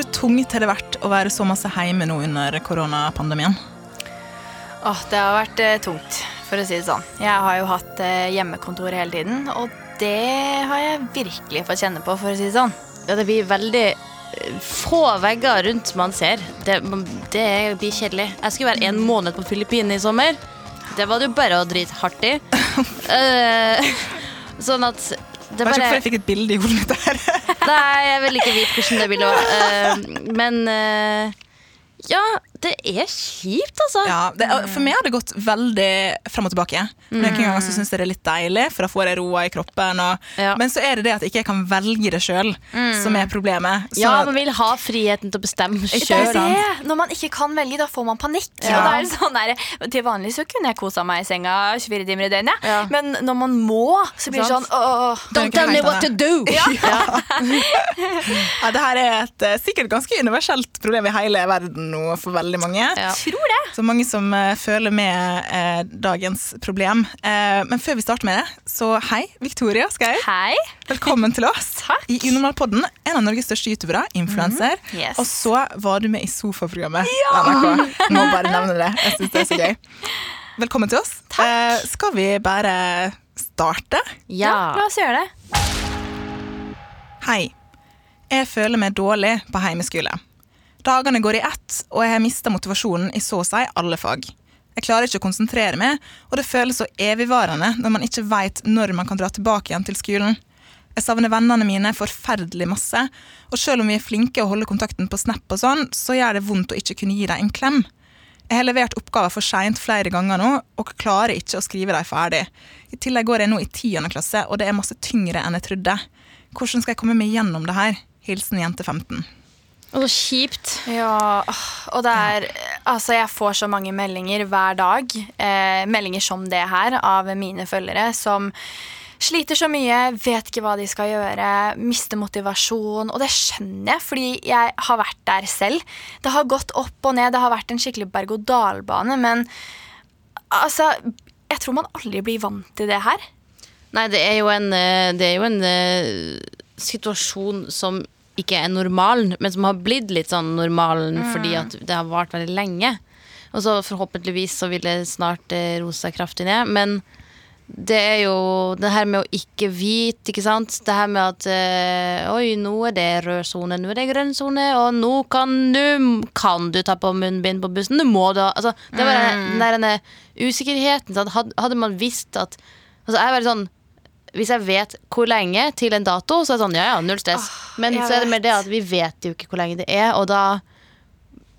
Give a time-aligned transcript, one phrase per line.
[0.00, 3.52] Hvor tungt har det vært å være så masse hjemme nå under koronapandemien?
[4.88, 7.04] Åh, det har vært eh, tungt, for å si det sånn.
[7.20, 9.68] Jeg har jo hatt eh, hjemmekontor hele tiden, og
[10.00, 12.72] det har jeg virkelig fått kjenne på, for å si det sånn.
[13.10, 16.40] Ja, det blir veldig eh, få vegger rundt man ser.
[16.64, 16.80] Det,
[17.36, 17.48] det
[17.82, 18.30] blir kjedelig.
[18.38, 20.32] Jeg skulle være en måned på Filippinene i sommer.
[20.96, 22.38] Det var det jo bare å drite hardt i.
[22.40, 23.92] uh,
[24.70, 25.12] sånn at
[25.50, 27.20] det ikke bare hvorfor jeg fikk et bilde i hodet mitt der.
[27.70, 29.42] Nei, jeg vil ikke vite hvordan det bildet var.
[29.50, 31.40] Uh, men uh,
[32.10, 32.22] ja,
[32.64, 34.02] det er kjipt, altså.
[34.08, 35.90] Ja, det, for meg har det gått veldig
[36.30, 36.82] frem og tilbake.
[37.10, 39.52] Noen ganger så syns jeg det er litt deilig, for da får jeg roa i
[39.54, 40.02] kroppen.
[40.04, 40.54] Og, Ja.
[40.60, 42.52] Men så er det det at jeg ikke kan velge det sjøl,
[43.02, 43.88] som er problemet.
[43.94, 46.36] Så, Ja, man vil ha friheten til å bestemme sjøl.
[46.86, 48.50] Når man ikke kan velge, da får man panikk.
[48.62, 48.76] Ja.
[48.76, 49.54] Og det er sånn der,
[49.90, 52.64] til vanlig så kunne jeg kosa meg i senga 24 timer i døgnet.
[52.66, 52.80] Ja.
[52.90, 55.18] Men når man må, så blir det sånn åh.
[55.36, 56.44] Don't tell me what to do!
[56.50, 56.66] Ja.
[58.62, 62.34] ja, det her er et eh, sikkert ganske universelt problem i hele verden nå for
[62.34, 62.82] veldig mange.
[62.96, 63.12] Ja.
[63.14, 63.58] Tror det.
[63.76, 67.04] Så mange som uh, føler med uh, dagens problem.
[67.22, 70.10] Uh, men før vi starter med det, så hei, Victoria Skau.
[70.26, 70.56] Hei.
[70.88, 72.04] Velkommen til oss Takk.
[72.10, 72.82] i Unormalpodden.
[73.06, 74.74] En av Norges største youtubere, influenser.
[74.90, 75.18] Mhm, yes.
[75.22, 77.44] Og så var du med i Sofaprogrammet ja!
[77.46, 78.10] NRK.
[78.16, 78.90] Må bare nevne det.
[79.04, 79.76] Jeg synes det er så gøy.
[80.60, 81.14] Velkommen til oss.
[81.40, 84.00] Eh, skal vi bare starte?
[84.28, 85.60] Ja, la oss gjøre det.
[87.28, 87.42] Hei.
[88.30, 90.12] Jeg føler meg dårlig på heimeskole.
[90.84, 94.24] Dagene går i ett, og jeg har mista motivasjonen i så å si alle fag.
[94.78, 95.98] Jeg klarer ikke å konsentrere meg,
[96.30, 99.84] og det føles så evigvarende når man ikke veit når man kan dra tilbake igjen
[99.84, 100.38] til skolen.
[100.96, 103.02] Jeg savner vennene mine forferdelig masse,
[103.50, 106.38] og selv om vi er flinke å holde kontakten på Snap, og sånn, så gjør
[106.38, 107.82] det vondt å ikke kunne gi dem en klem.
[108.50, 110.48] Jeg har levert oppgaver for seint flere ganger nå,
[110.80, 112.46] og klarer ikke å skrive dem ferdig.
[112.90, 115.68] I tillegg går jeg nå i tiende klasse, og det er masse tyngre enn jeg
[115.68, 115.98] trodde.
[116.56, 118.00] Hvordan skal jeg komme meg gjennom det her?
[118.26, 119.39] Hilsen jente 15.
[119.90, 120.76] Og så kjipt.
[120.92, 121.42] Ja,
[121.90, 122.46] og det er
[122.86, 125.10] Altså, jeg får så mange meldinger hver dag.
[125.38, 128.50] Eh, meldinger som det her av mine følgere som
[129.20, 131.48] sliter så mye, vet ikke hva de skal gjøre,
[131.80, 133.10] mister motivasjon.
[133.12, 135.98] Og det skjønner jeg, fordi jeg har vært der selv.
[136.24, 139.44] Det har gått opp og ned, det har vært en skikkelig berg-og-dal-bane, men
[140.50, 140.94] altså
[141.50, 143.18] Jeg tror man aldri blir vant til det her.
[143.90, 147.98] Nei, det er jo en, eh, det er jo en uh, situasjon som
[148.40, 152.34] ikke er normalen, men som har blitt litt sånn normalen fordi at det har vart
[152.34, 152.96] veldig lenge.
[153.50, 156.70] Og så forhåpentligvis så vil det snart eh, seg kraftig ned.
[156.70, 157.00] Men
[157.70, 158.36] det er jo
[158.78, 160.74] det her med å ikke vite, ikke sant.
[160.86, 164.32] Det her med at eh, oi, nå er det rød sone, nå er det grønn
[164.36, 165.82] sone, og nå kan du
[166.34, 168.00] Kan du ta på munnbind på bussen?
[168.00, 169.44] Du må da Altså, det var mm.
[169.50, 169.94] den der denne
[170.40, 171.18] usikkerheten.
[171.34, 172.58] Hadde man visst at
[173.06, 173.68] Altså, jeg er veldig sånn
[174.36, 177.20] hvis jeg vet hvor lenge til en dato, så er det sånn, ja ja, null
[177.22, 177.48] stress.
[177.82, 180.12] Men så er det mer det at vi vet jo ikke hvor lenge det er,
[180.18, 180.60] og da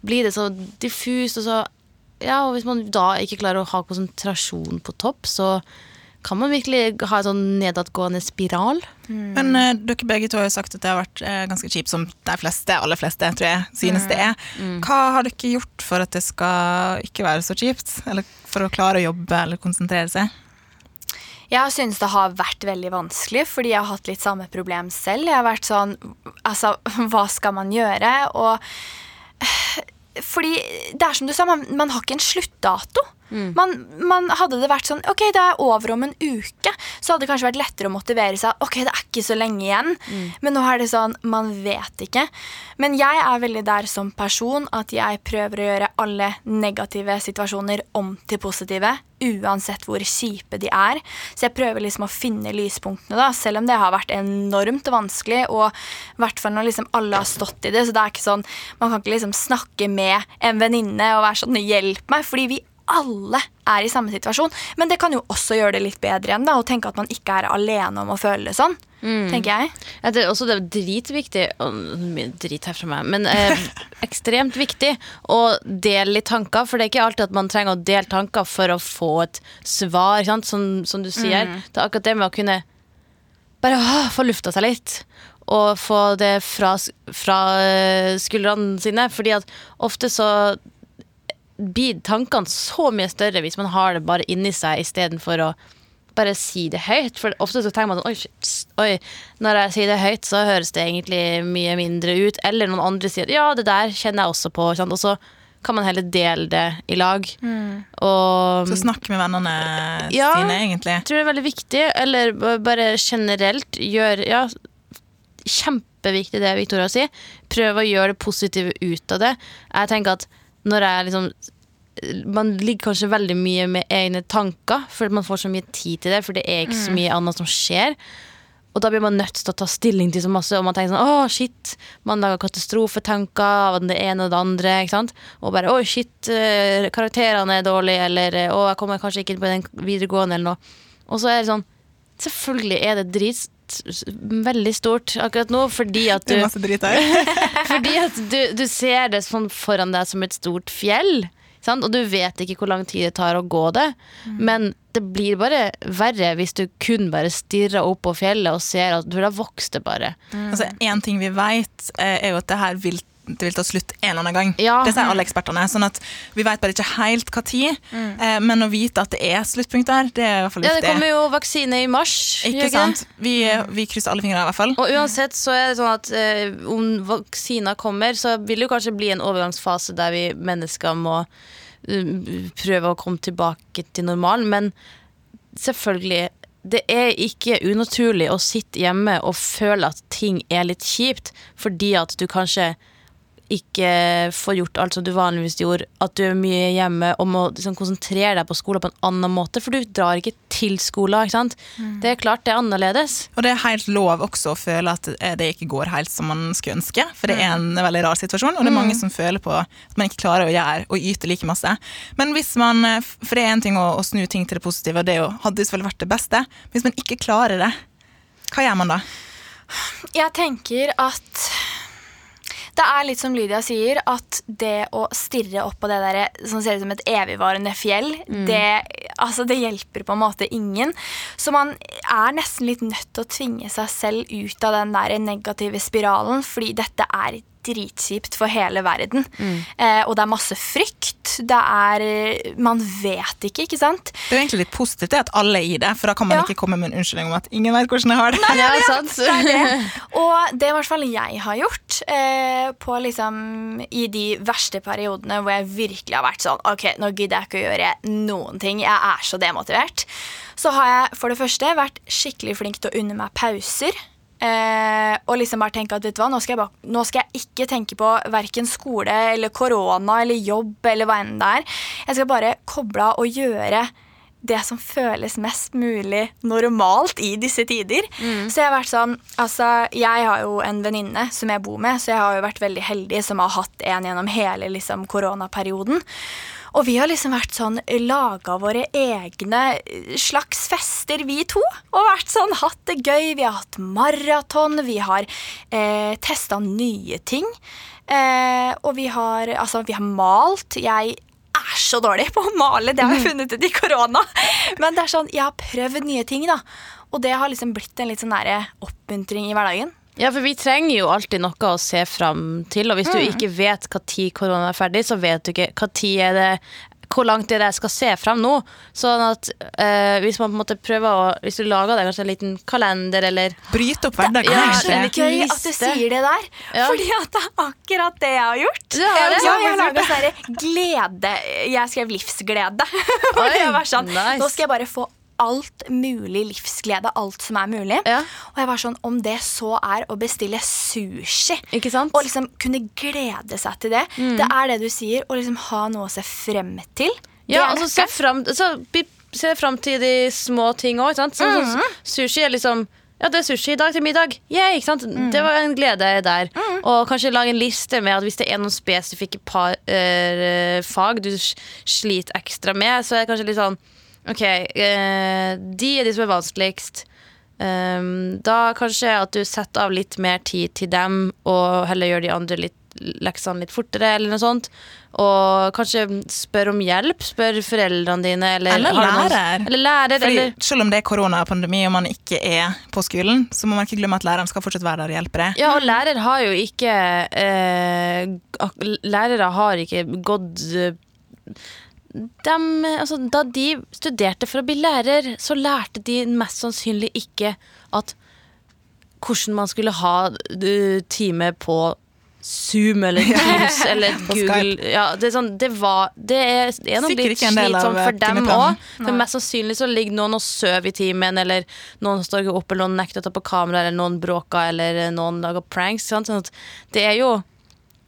[0.05, 0.49] blir det så
[0.81, 1.61] diffust, og så
[2.21, 5.55] Ja, og hvis man da ikke klarer å ha konsentrasjon på topp, så
[6.21, 8.77] kan man virkelig ha en sånn nedadgående spiral.
[9.07, 11.89] Men uh, dere begge to har jo sagt at det har vært uh, ganske kjipt,
[11.89, 14.37] som de fleste, aller fleste, tror jeg, synes det er.
[14.85, 18.03] Hva har dere gjort for at det skal ikke være så kjipt?
[18.05, 20.29] Eller for å klare å jobbe eller konsentrere seg?
[21.51, 25.27] Jeg synes det har vært veldig vanskelig, fordi jeg har hatt litt samme problem selv.
[25.27, 25.97] Jeg har vært sånn
[26.47, 26.75] Altså,
[27.11, 28.13] hva skal man gjøre?
[28.39, 28.63] Og
[30.31, 30.55] fordi
[30.95, 33.03] det er som du sa, man, man har ikke en sluttdato.
[33.31, 37.25] Man, man Hadde det vært sånn Ok, det er over om en uke, så hadde
[37.25, 38.57] det kanskje vært lettere å motivere seg.
[38.63, 39.95] Ok, det er ikke så lenge igjen.
[40.41, 42.27] Men nå er det sånn Man vet ikke.
[42.81, 47.85] Men jeg er veldig der som person at jeg prøver å gjøre alle negative situasjoner
[47.97, 48.95] om til positive.
[49.21, 50.97] Uansett hvor kjipe de er.
[51.35, 55.43] Så jeg prøver liksom å finne lyspunktene, da, selv om det har vært enormt vanskelig.
[55.53, 57.85] Og i hvert fall når liksom alle har stått i det.
[57.85, 58.45] Så det er ikke sånn
[58.81, 62.59] Man kan ikke liksom snakke med en venninne og være sånn 'hjelp meg', fordi vi
[62.99, 63.41] alle
[63.71, 64.53] er i samme situasjon.
[64.81, 67.09] Men det kan jo også gjøre det litt bedre igjen, da, å tenke at man
[67.13, 68.77] ikke er alene om å føle det sånn.
[69.31, 69.69] tenker jeg.
[70.03, 73.63] Ja, det er også det er dritviktig mye Drit her fra meg, men eh,
[74.05, 74.91] ekstremt viktig
[75.33, 76.67] å dele litt tanker.
[76.69, 79.41] For det er ikke alltid at man trenger å dele tanker for å få et
[79.65, 80.21] svar?
[80.45, 81.49] Som, som du sier.
[81.71, 82.61] Det er akkurat det med å kunne
[83.61, 85.01] bare å, få lufta seg litt.
[85.51, 86.75] og få det fra,
[87.11, 89.09] fra eh, skuldrene sine.
[89.11, 89.49] Fordi at
[89.83, 90.27] ofte så
[91.61, 95.51] blir tankene så mye større hvis man har det bare inni seg istedenfor å
[96.17, 97.19] bare si det høyt.
[97.21, 98.49] For ofte så tenker man sånn oi, shit,
[98.81, 98.97] oi,
[99.39, 102.39] når jeg sier det høyt, så høres det egentlig mye mindre ut.
[102.43, 104.65] Eller noen andre sier ja, det der kjenner jeg også på.
[104.75, 104.91] Sant?
[104.91, 105.13] Og så
[105.63, 107.27] kan man heller dele det i lag.
[108.01, 109.53] Og Så snakk med vennene
[110.11, 110.33] Ja.
[110.35, 110.95] sine, egentlig.
[110.97, 111.83] jeg tror det er veldig viktig.
[112.01, 114.47] Eller bare generelt gjør Ja,
[115.45, 117.09] kjempeviktig det Victoria sier.
[117.49, 119.31] Prøv å gjøre det positive ut av det.
[119.73, 120.27] Jeg tenker at
[120.67, 121.31] når jeg liksom
[122.25, 126.13] man ligger kanskje veldig mye med egne tanker, for man får så mye tid til
[126.15, 126.21] det.
[126.25, 127.97] For det er ikke så mye annet som skjer.
[128.71, 130.93] Og da blir man nødt til å ta stilling til så masse, og man tenker
[130.93, 131.73] sånn Å, shit.
[132.07, 133.43] Man lager katastrofetanker
[133.75, 134.77] av det ene og det andre.
[134.85, 135.13] ikke sant?
[135.43, 139.43] Og bare Å, shit, eh, karakterene er dårlige, eller Å, jeg kommer kanskje ikke inn
[139.43, 140.77] på den videregående, eller noe.
[141.11, 141.67] Og så er det sånn
[142.21, 143.47] Selvfølgelig er det drit
[144.45, 146.35] veldig stort akkurat nå, fordi at du
[147.71, 151.29] fordi at du, du ser det sånn foran deg som et stort fjell.
[151.61, 151.85] Sant?
[151.85, 153.91] Og du vet ikke hvor lang tid det tar å gå det.
[154.41, 158.97] Men det blir bare verre hvis du kun bare stirrer opp på fjellet og ser
[158.97, 160.15] at du har vokst det bare.
[160.33, 163.63] Altså, en ting vi vet, eh, er jo at det her vil, det vil ta
[163.63, 164.51] slutt en eller annen gang.
[164.61, 164.79] Ja.
[164.85, 165.63] Det sier alle ekspertene.
[165.69, 165.99] Sånn at
[166.33, 169.89] vi vet bare ikke helt hva tid, eh, men å vite at det er sluttpunkt
[169.91, 172.15] der, det er i hvert fall Ja, det kommer jo vaksine i mars.
[172.47, 172.95] Ikke Jørgen?
[172.97, 173.05] sant?
[173.21, 173.35] Vi,
[173.77, 174.75] vi krysser alle fingrene, i hvert fall.
[174.75, 178.73] Og uansett så er det sånn at eh, om vaksina kommer, så vil det jo
[178.73, 184.49] kanskje bli en overgangsfase der vi mennesker må uh, prøve å komme tilbake til normalen.
[184.49, 184.71] Men
[185.61, 186.29] selvfølgelig,
[186.73, 191.95] det er ikke unaturlig å sitte hjemme og føle at ting er litt kjipt, fordi
[192.01, 192.73] at du kanskje
[193.51, 193.91] ikke
[194.35, 197.75] får gjort alt som du vanligvis gjorde, at du er mye hjemme og må liksom
[197.77, 201.25] konsentrere deg på skolen på en annen måte, for du drar ikke til skolen.
[201.25, 201.57] ikke sant?
[202.01, 203.17] Det er klart det er annerledes.
[203.35, 206.49] Og det er helt lov også å føle at det ikke går helt som man
[206.57, 209.43] skulle ønske, for det er en veldig rar situasjon, og det er mange som føler
[209.43, 211.75] på at man ikke klarer å gjøre og yte like masse.
[212.19, 215.03] Men hvis man, for det er en ting å, å snu ting til det positive,
[215.03, 217.73] og det hadde jo selvfølgelig vært det beste, hvis man ikke klarer det,
[218.51, 219.01] hva gjør man da?
[220.11, 221.45] Jeg tenker at
[222.81, 226.63] det er litt som Lydia sier, at det å stirre opp på det der som
[226.63, 228.09] ser ut som et evigvarende fjell,
[228.49, 228.63] det,
[229.21, 230.95] altså det hjelper på en måte ingen.
[231.37, 235.15] Så man er nesten litt nødt til å tvinge seg selv ut av den der
[235.21, 239.25] negative spiralen, fordi dette er dritkjipt for hele verden.
[239.77, 241.37] Eh, og det er masse frykt.
[241.47, 244.11] Det er Man vet ikke, ikke sant?
[244.29, 246.37] Det er egentlig litt positivt det at alle er i det, for da kan man
[246.39, 246.43] Ja.
[246.45, 248.41] ikke komme med en unnskyldning om at ingen vet hvordan jeg har det.
[248.61, 249.15] Ja, sant?
[249.15, 249.91] Det er det.
[250.21, 255.41] Og det i hvert fall jeg har gjort eh, på liksom i de verste periodene
[255.41, 257.91] hvor jeg virkelig har vært sånn Ok, nå gidder jeg ikke å gjøre
[258.27, 258.81] noen ting.
[258.83, 260.05] Jeg er så demotivert.
[260.61, 263.95] Så har jeg for det første vært skikkelig flink til å unne meg pauser.
[264.41, 267.21] Eh, og liksom bare tenke at vet du hva, nå skal, jeg bare, nå skal
[267.21, 271.67] jeg ikke tenke på verken skole eller korona eller jobb eller hva enn det er.
[272.07, 273.85] Jeg skal bare koble av og gjøre
[274.41, 278.07] det som føles mest mulig normalt i disse tider.
[278.49, 282.01] Så jeg har vært sånn Altså, jeg har jo en venninne som jeg bor med,
[282.01, 286.01] så jeg har jo vært veldig heldig som har hatt en gjennom hele liksom, koronaperioden.
[286.77, 291.61] Og vi har liksom vært sånn laga våre egne eh, slags fester, vi to.
[291.91, 293.33] Og vært sånn, hatt det gøy.
[293.39, 297.47] Vi har hatt maraton, vi har eh, testa nye ting.
[298.07, 300.79] Eh, og vi har, altså, vi har malt.
[300.79, 301.17] Jeg
[301.61, 304.23] er så dårlig på å male, det har jeg funnet ut i korona.
[304.81, 306.61] Men det er sånn, jeg har prøvd nye ting, da.
[307.11, 308.35] Og det har liksom blitt en litt sånn
[308.87, 309.91] oppmuntring i hverdagen.
[310.21, 312.91] Ja, for vi trenger jo alltid noe å se fram til.
[312.93, 315.89] Og hvis du ikke vet hva tid korona er ferdig, så vet du ikke hva
[315.97, 316.51] tid er det
[317.11, 318.51] hvor langt er det jeg skal se frem nå.
[318.95, 322.23] Sånn at eh, hvis man på en måte prøver å Hvis du lager deg kanskje
[322.23, 324.53] en liten kalender eller Bryte opp hverdagen.
[324.55, 325.27] Ja, jeg skjønner ikke.
[325.27, 326.87] Gøy at du sier det der, Ja.
[326.87, 328.99] fordi at det er akkurat det jeg har gjort.
[329.01, 329.41] Har det?
[329.43, 331.33] Ja, jeg har laga sånn glede
[331.75, 332.91] Jeg skrev livsglede.
[333.41, 334.37] Oi, jeg sånn, nice.
[334.41, 335.09] Nå skal jeg bare få
[335.41, 337.11] alt mulig livsglede.
[337.17, 337.99] Alt som er mulig.
[338.07, 338.21] Ja.
[338.53, 342.13] Og jeg var sånn, om det så er å bestille sushi Ikke sant?
[342.15, 344.05] og liksom kunne glede seg til det.
[344.17, 347.11] Det er det du sier, å liksom ha noe å se frem til.
[347.51, 348.73] Ja, altså se frem, så,
[349.35, 351.17] se frem til de små ting òg.
[351.17, 352.85] Så, så, sushi er liksom
[353.21, 354.33] ja, det er sushi i dag til middag.
[354.49, 355.03] Ikke sant?
[355.05, 356.49] Det var en glede der.
[356.81, 361.21] Og kanskje lage en liste med at hvis det er noen spesifikke par, eh, fag
[361.21, 363.77] du sliter ekstra med, så er det kanskje litt sånn
[364.29, 367.05] OK, eh, de er de som er vanskeligst.
[367.61, 372.23] Um, da kanskje at du setter av litt mer tid til dem, og heller gjør
[372.25, 372.77] de andre litt
[373.23, 374.67] leksene litt fortere, eller noe sånt.
[375.21, 377.21] Og kanskje spør om hjelp.
[377.23, 379.65] Spør foreldrene dine, eller Eller noen- lærer.
[379.67, 383.47] Eller lærer, Fordi eller Selv om det er koronapandemi og man ikke er på skolen,
[383.51, 385.57] så må man ikke glemme at læreren skal fortsatt være der og hjelpe deg.
[385.57, 386.93] Ja, og lærer har jo ikke
[387.31, 388.27] eh,
[389.07, 390.59] Lærere har ikke gått
[392.13, 397.11] eh, dem, altså, Da de studerte for å bli lærer, så lærte de mest sannsynlig
[397.25, 397.55] ikke
[397.97, 398.15] at
[399.21, 401.81] hvordan man skulle ha eh, time på
[402.41, 404.91] Zoom eller Teams eller Google.
[404.91, 408.49] Ja, det, er sånn, det, var, det er, det er litt slitsomt for eh, dem
[408.49, 408.87] òg.
[408.97, 411.67] For mest sannsynlig så ligger noen og sover i timen, eller
[412.01, 415.41] noen står opp, eller noen nekter å ta på kamera, eller noen bråker, eller noen
[415.45, 416.09] lager pranks.
[416.09, 416.27] Sånn
[416.95, 417.31] det er jo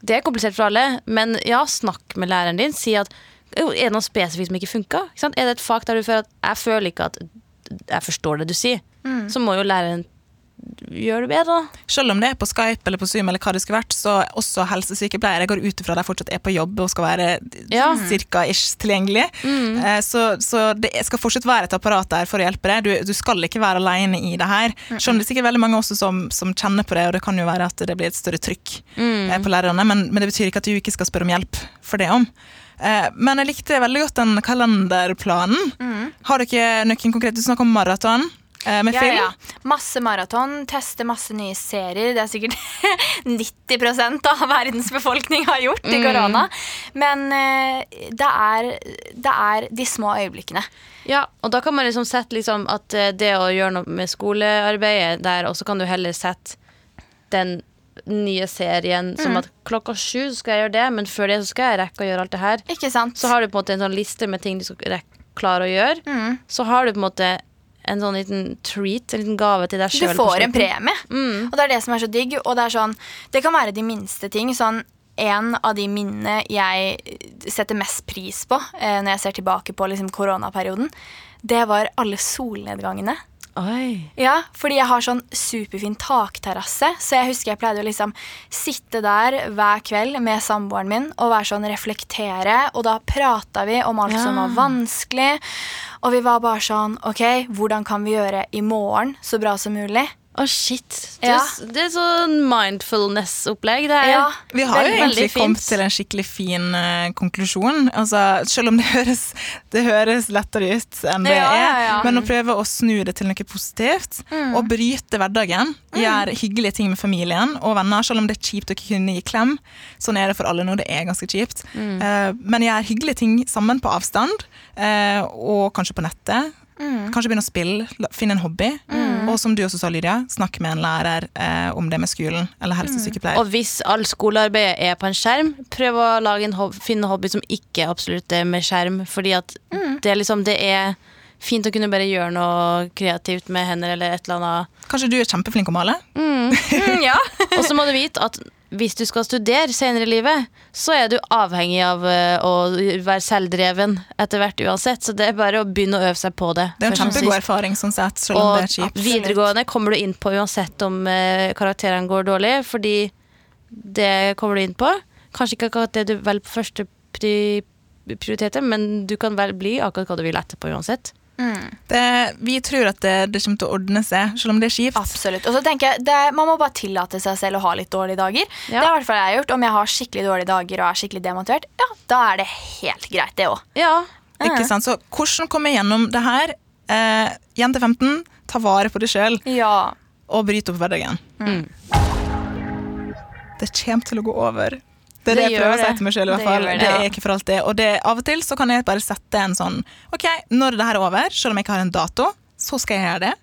[0.04, 2.74] Det er komplisert for alle, men ja, snakk med læreren din.
[2.76, 3.14] Si at
[3.58, 5.04] er det noe spesifikt som ikke funka?
[5.34, 7.18] Er det et fag der du føler at jeg føler ikke at
[7.90, 8.82] jeg forstår det du sier,
[9.30, 10.06] så må jo læreren
[10.94, 11.58] gjøre det bedre.
[11.90, 14.16] Selv om det er på Skype eller på Zoom, eller hva det skulle vært, så
[14.40, 17.28] også helsesykepleiere går ut ifra de fortsatt er på jobb og skal være
[17.74, 17.92] Ja.
[18.10, 19.26] cirka ish tilgjengelig.
[19.44, 19.80] Mm.
[20.06, 22.84] Så, så det skal fortsatt være et apparat der for å hjelpe deg.
[22.88, 24.74] Du, du skal ikke være alene i det her.
[24.98, 27.24] Selv om det er sikkert veldig mange også som, som kjenner på det, og det
[27.26, 29.34] kan jo være at det blir et større trykk mm.
[29.44, 32.02] på lærerne, men, men det betyr ikke at du ikke skal spørre om hjelp for
[32.02, 32.28] det om.
[32.84, 35.74] Eh, Men jeg likte veldig godt den kalenderplanen.
[36.28, 37.36] Har dere noen konkret?
[37.38, 38.40] Du snakker om maraton eh,
[38.84, 39.16] med Ja, film.
[39.16, 39.58] ja.
[39.70, 42.14] Masse maraton, teste masse nye serier.
[42.16, 42.56] Det er sikkert
[43.26, 46.46] 90 av verdens befolkning har gjort i korona.
[46.94, 48.72] Men eh, det, er,
[49.16, 50.64] det er de små øyeblikkene.
[51.10, 54.12] Ja, og da kan man liksom sette liksom at eh, det å gjøre noe med
[54.12, 56.56] skolearbeidet der, og så kan du heller sette
[57.34, 57.62] den
[58.10, 61.68] nye serien som at klokka sju skal jeg gjøre det, men før det så skal
[61.74, 62.64] jeg rekke å gjøre alt det her.
[63.14, 65.68] Så har du på en måte en sånn liste med ting du skal rekke, klare
[65.68, 66.18] å gjøre.
[66.50, 67.28] Så har du på en måte
[67.90, 70.96] en sånn liten treat, en liten gave til deg Du får en premie.
[71.50, 72.38] Og det er det som er så digg.
[72.44, 72.96] Og det er sånn
[73.32, 74.54] Det kan være de minste ting.
[74.56, 74.84] Sånn
[75.16, 76.96] en av de minnene jeg
[77.46, 80.90] setter mest pris på eh, når jeg ser tilbake på liksom, koronaperioden,
[81.44, 83.16] det var alle solnedgangene.
[83.60, 84.10] Oi.
[84.18, 88.16] Ja, fordi jeg har sånn superfin takterrasse, så jeg husker jeg pleide å liksom
[88.50, 93.78] sitte der hver kveld med samboeren min og være sånn reflektere, og da prata vi
[93.86, 95.36] om alt som var vanskelig,
[96.04, 97.24] og vi var bare sånn OK,
[97.56, 100.04] hvordan kan vi gjøre i morgen så bra som mulig?
[100.34, 100.90] Å, shit.
[101.22, 101.42] Det, er Ja.
[101.70, 103.84] det er sånn mindfulness-opplegg.
[103.88, 105.44] Det er Ja, Vi har jo egentlig egentlig fint.
[105.44, 107.90] kommet til en skikkelig fin uh, konklusjon.
[107.94, 109.34] Altså, selv om det høres,
[109.70, 111.60] det høres lettere ut enn det Ja, er.
[111.62, 112.00] ja, ja.
[112.04, 114.56] Men å prøve å snu det til noe positivt, Mm.
[114.58, 115.76] og bryte hverdagen.
[115.94, 119.22] Gjøre hyggelige ting med familien og venner, selv om det er kjipt å kunne gi
[119.22, 119.58] klem.
[120.02, 121.62] Sånn er det for alle nå, det er ganske kjipt.
[121.76, 122.02] Mm.
[122.02, 124.46] Uh, men gjøre hyggelige ting sammen på avstand,
[124.78, 126.54] uh, og kanskje på nettet.
[126.80, 127.12] Mm.
[127.14, 128.70] Kanskje begynne å spille, finne en hobby.
[129.30, 132.50] Og som du også sa, Lydia, snakk med en lærer eh, om det med skolen,
[132.64, 133.40] eller helsesykepleier.
[133.40, 137.32] Og hvis all skolearbeidet er på en skjerm, prøv å en hob finne en hobby
[137.32, 139.04] som ikke absolutt er med skjerm.
[139.10, 140.96] Fordi at det, er liksom, det er
[141.44, 144.84] fint å kunne bare gjøre noe kreativt med hender eller et eller annet.
[144.92, 145.98] Kanskje du er kjempeflink å male?
[146.16, 146.54] Mm,
[147.04, 147.18] ja.
[147.58, 148.40] Og så må du vite at
[148.74, 152.54] hvis du skal studere senere i livet, så er du avhengig av eh, å
[153.06, 155.04] være selvdreven etter hvert uansett.
[155.06, 156.70] Så det er bare å begynne å øve seg på det.
[156.80, 159.02] Det er en kjempegod erfaring, sånn sett, selv om det er Og kjipt.
[159.06, 162.96] videregående kommer du inn på uansett om eh, karakterene går dårlig, fordi
[163.70, 164.90] det kommer du inn på.
[165.34, 167.36] Kanskje ikke akkurat det du velger på første pri
[168.20, 171.14] prioritet, men du kan vel bli akkurat hva du vil etterpå uansett.
[171.90, 172.04] Det,
[172.40, 174.98] vi tror at det, det kommer til å ordne seg, selv om det er kjipt.
[175.00, 175.46] Absolutt.
[175.50, 178.18] Og så tenker jeg, det, Man må bare tillate seg selv å ha litt dårlige
[178.22, 178.46] dager.
[178.68, 178.82] Det Ja.
[178.86, 179.54] har i hvert fall jeg har gjort.
[179.58, 183.10] Om jeg har skikkelig dårlige dager og er skikkelig demotivert, ja, da er det helt
[183.10, 183.60] greit, det òg.
[183.76, 183.94] Ja.
[184.44, 184.84] Ikke sant?
[184.84, 186.56] Så hvordan komme gjennom det her?
[186.90, 189.94] Eh, jente 15, ta vare på deg sjøl Ja.
[190.28, 191.18] og bryte opp hverdagen.
[191.40, 191.70] Mm.
[193.60, 194.80] Det kommer til å gå over.
[195.24, 196.32] Det er det, Det jeg prøver å si til meg sjøl.
[196.32, 197.60] Det Det, det, er ikke for alltid.
[197.64, 199.80] Og det, av og til så kan jeg bare sette en sånn
[200.16, 203.00] OK, når det her er over, selv om jeg ikke har en dato, så skal
[203.00, 203.34] jeg gjøre det.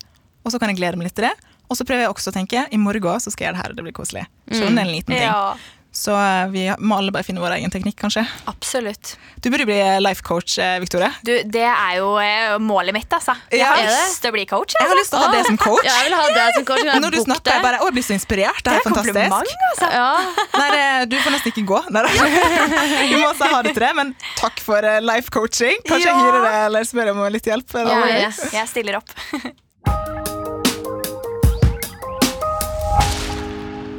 [0.45, 1.35] Og så kan jeg glede meg litt til det.
[1.71, 3.75] Og så prøver jeg også å tenke i morgen så skal jeg gjøre det her,
[3.75, 4.25] og det blir koselig.
[4.51, 5.29] Om det er en liten ting.
[5.29, 5.77] ja.
[5.93, 8.23] Så eh, vi må alle bare finne vår egen teknikk, kanskje.
[8.47, 9.17] Absolutt.
[9.43, 11.09] Du burde bli life coach, eh, Victoria.
[11.27, 13.35] Du, det er jo eh, målet mitt, altså.
[13.51, 14.77] Jeg har lyst til å bli coach.
[14.79, 15.01] Jeg har Altså.
[15.01, 15.83] lyst til å ha det som coach.
[15.89, 16.85] ja, jeg vil ha det som coach.
[16.87, 18.61] Jeg Når du snakker, jeg bare Å, jeg blir så inspirert.
[18.63, 19.19] Det er, Det er fantastisk.
[19.19, 19.89] kompliment, altså.
[19.97, 20.11] Ja.
[20.61, 21.81] Nei, du får nesten ikke gå.
[21.91, 22.11] Nei, da.
[23.11, 25.83] Vi må også ha det til det, men takk for life coaching.
[25.91, 26.15] Kanskje Ja.
[26.15, 27.75] jeg hyrer det eller spør om litt hjelp.
[27.75, 27.91] Eller?
[27.99, 28.41] Ja, Ja, yes.
[28.55, 29.11] Jeg stiller opp.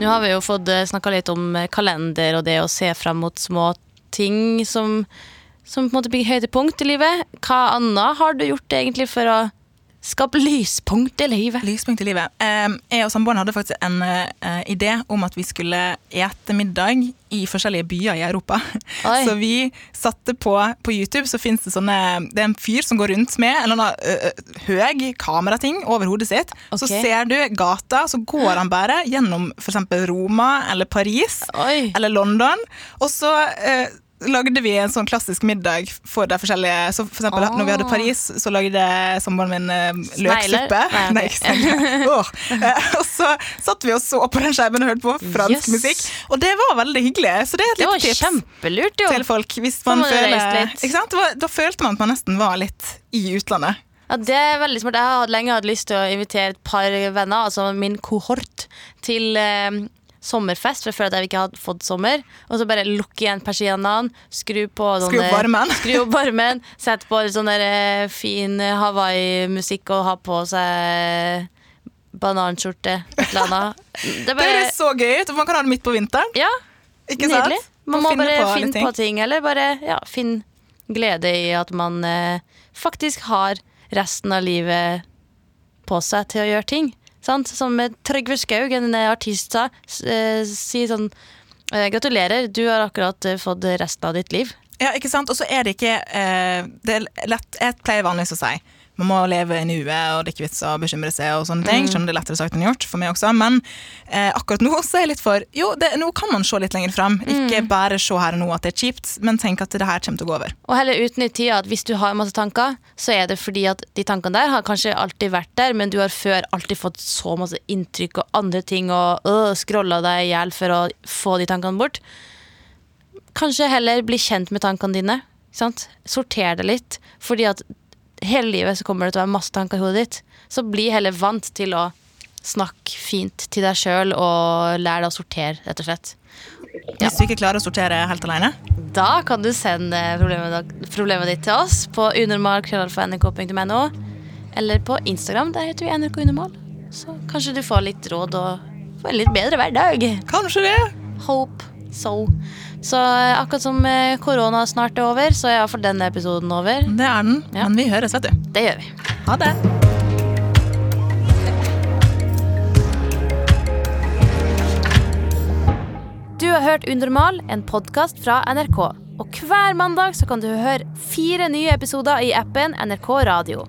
[0.01, 3.19] Nå har vi jo fått snakka litt om eh, kalender og det å se fram
[3.21, 3.67] mot små
[4.09, 5.03] ting som,
[5.61, 7.27] som på en måte blir høydepunkt i livet.
[7.45, 9.39] Hva annet har du gjort egentlig for å
[10.01, 11.61] Skap lyspunkt i livet.
[11.63, 12.33] Lyspunkt i livet.
[12.41, 17.03] Eh, jeg og samboeren hadde faktisk en eh, idé om at vi skulle ete middag
[17.31, 18.57] i forskjellige byer i Europa.
[19.11, 19.19] Oi.
[19.27, 21.95] Så vi satte på På YouTube så finnes det sånne
[22.33, 26.31] Det er en fyr som går rundt med en eller annen høy kamerating over hodet
[26.31, 26.51] sitt.
[26.73, 29.79] Så ser du gata, så går han bare gjennom f.eks.
[30.09, 31.91] Roma eller Paris Oi.
[31.95, 32.65] eller London.
[32.99, 33.29] Og så
[34.29, 37.55] lagde vi en sånn klassisk middag for de forskjellige Så for eksempel oh.
[37.57, 38.83] når vi hadde Paris, så lagde
[39.23, 40.81] samboeren min eh, løksuppe.
[41.17, 41.25] Nei,
[42.09, 42.31] oh.
[42.99, 43.29] Og så
[43.63, 45.69] satt vi og så på den skeiven og hørte på fransk Yes.
[45.73, 46.01] musikk.
[46.31, 47.33] Og det var veldig hyggelig.
[47.51, 49.11] Så det er et Det lite tips kjempelurt, jo.
[49.11, 49.57] til folk.
[49.61, 50.73] Føler?
[51.11, 53.81] Var, Da følte man at man nesten var litt i utlandet.
[54.11, 54.97] Ja, Det er veldig smart.
[54.99, 58.67] Jeg har lenge hatt lyst til å invitere et par venner, altså min kohort,
[59.05, 59.69] til eh,
[60.21, 60.85] sommerfest.
[60.85, 62.21] For jeg føler at jeg ikke har fått sommer.
[62.49, 65.73] Og så bare lukke igjen persiennene, skru på Skru opp varmen.
[65.79, 71.49] skru opp varmen, sette på sånn der, eh, fin Hawaii-musikk og ha på seg
[72.21, 73.83] bananskjorte, et eller annet.
[73.97, 75.33] Det er Det bare så gøy ut.
[75.37, 76.33] Man kan ha det midt på vinteren.
[76.37, 76.51] Ja,
[77.09, 77.47] Ikke sant?
[77.47, 77.61] nydelig.
[77.91, 78.85] Man må bare på finne ting.
[78.85, 80.43] på ting, eller bare ja, finne
[80.91, 82.43] glede i at man eh,
[82.77, 83.59] faktisk har
[83.95, 85.07] resten av livet
[85.87, 86.91] på seg til å gjøre ting.
[87.21, 87.47] Sant?
[87.47, 89.67] Som Trygve Skaug, en eh, artist, sa,
[90.05, 91.07] eh, sier sånn
[91.73, 94.53] eh, Gratulerer, du har akkurat fått resten av ditt liv.
[94.81, 95.29] Ja, ikke sant?
[95.29, 95.99] Og så er det ikke
[96.81, 98.55] det er lett, Jeg pleier vanligvis å si
[98.99, 101.31] man må leve i nuet, og det er ikke vits å bekymre seg.
[101.39, 101.87] og sånne ting.
[101.89, 103.31] Skjønner det er lettere sagt enn gjort for meg også.
[103.37, 103.59] Men
[104.07, 106.75] eh, akkurat nå så er jeg litt for Jo, det, nå kan man se litt
[106.75, 107.17] lenger fram.
[107.25, 110.03] Ikke bare se her og nå at det er kjipt, men tenk at det her
[110.03, 110.55] kommer til å gå over.
[110.67, 113.85] Og heller utnytt tida at hvis du har masse tanker, så er det fordi at
[113.97, 117.37] de tankene der har kanskje alltid vært der, men du har før alltid fått så
[117.39, 121.49] masse inntrykk og andre ting og øh, scrolla deg i hjel for å få de
[121.49, 122.01] tankene bort.
[123.37, 125.21] Kanskje heller bli kjent med tankene dine.
[125.55, 125.87] Sant?
[126.07, 126.99] Sorter det litt.
[127.23, 127.63] Fordi at
[128.25, 130.21] hele livet så kommer det til å være masse tanker i hodet ditt.
[130.51, 131.89] Så bli heller vant til å
[132.41, 136.15] snakke fint til deg sjøl og lære deg å sortere, rett og slett.
[136.71, 138.53] Hvis du ikke klarer å sortere helt alene.
[138.95, 143.81] Da kan du sende problemet, problemet ditt til oss på unormal.nrk.no
[144.59, 145.53] eller på Instagram.
[145.55, 146.55] Der heter vi NRK Unormal.
[146.91, 148.65] Så kanskje du får litt råd og
[149.03, 150.07] får en litt bedre hverdag.
[150.31, 150.79] Kanskje det.
[151.27, 152.25] Hope so.
[152.81, 156.81] Så eh, akkurat som eh, korona snart er over, så er iallfall denne episoden over.
[156.81, 157.43] Det er den.
[157.53, 157.67] Ja.
[157.69, 158.47] Men vi høres, vet du.
[158.55, 158.89] Det gjør vi.
[159.27, 159.51] Ha det.
[166.41, 168.79] Du har hørt Unormal, en podkast fra NRK.
[169.21, 173.67] Og hver mandag så kan du høre fire nye episoder i appen NRK Radio.